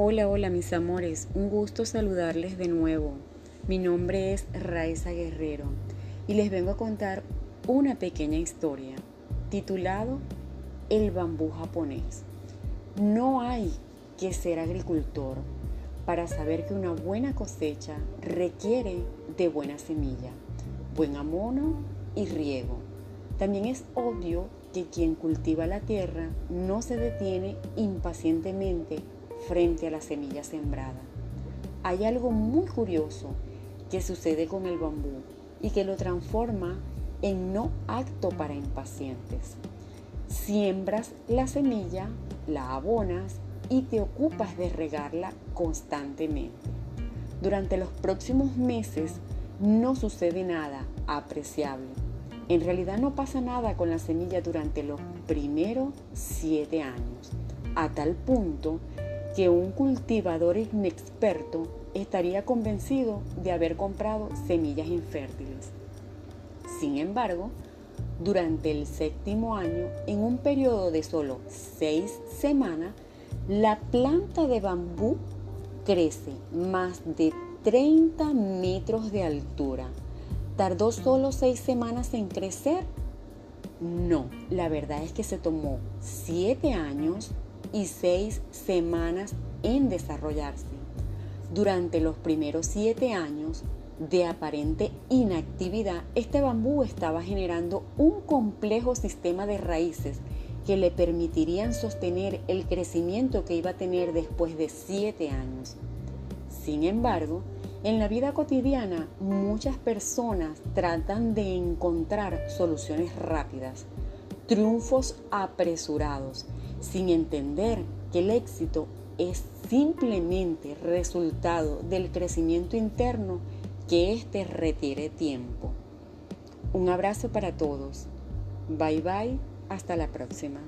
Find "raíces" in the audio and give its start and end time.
99.58-100.18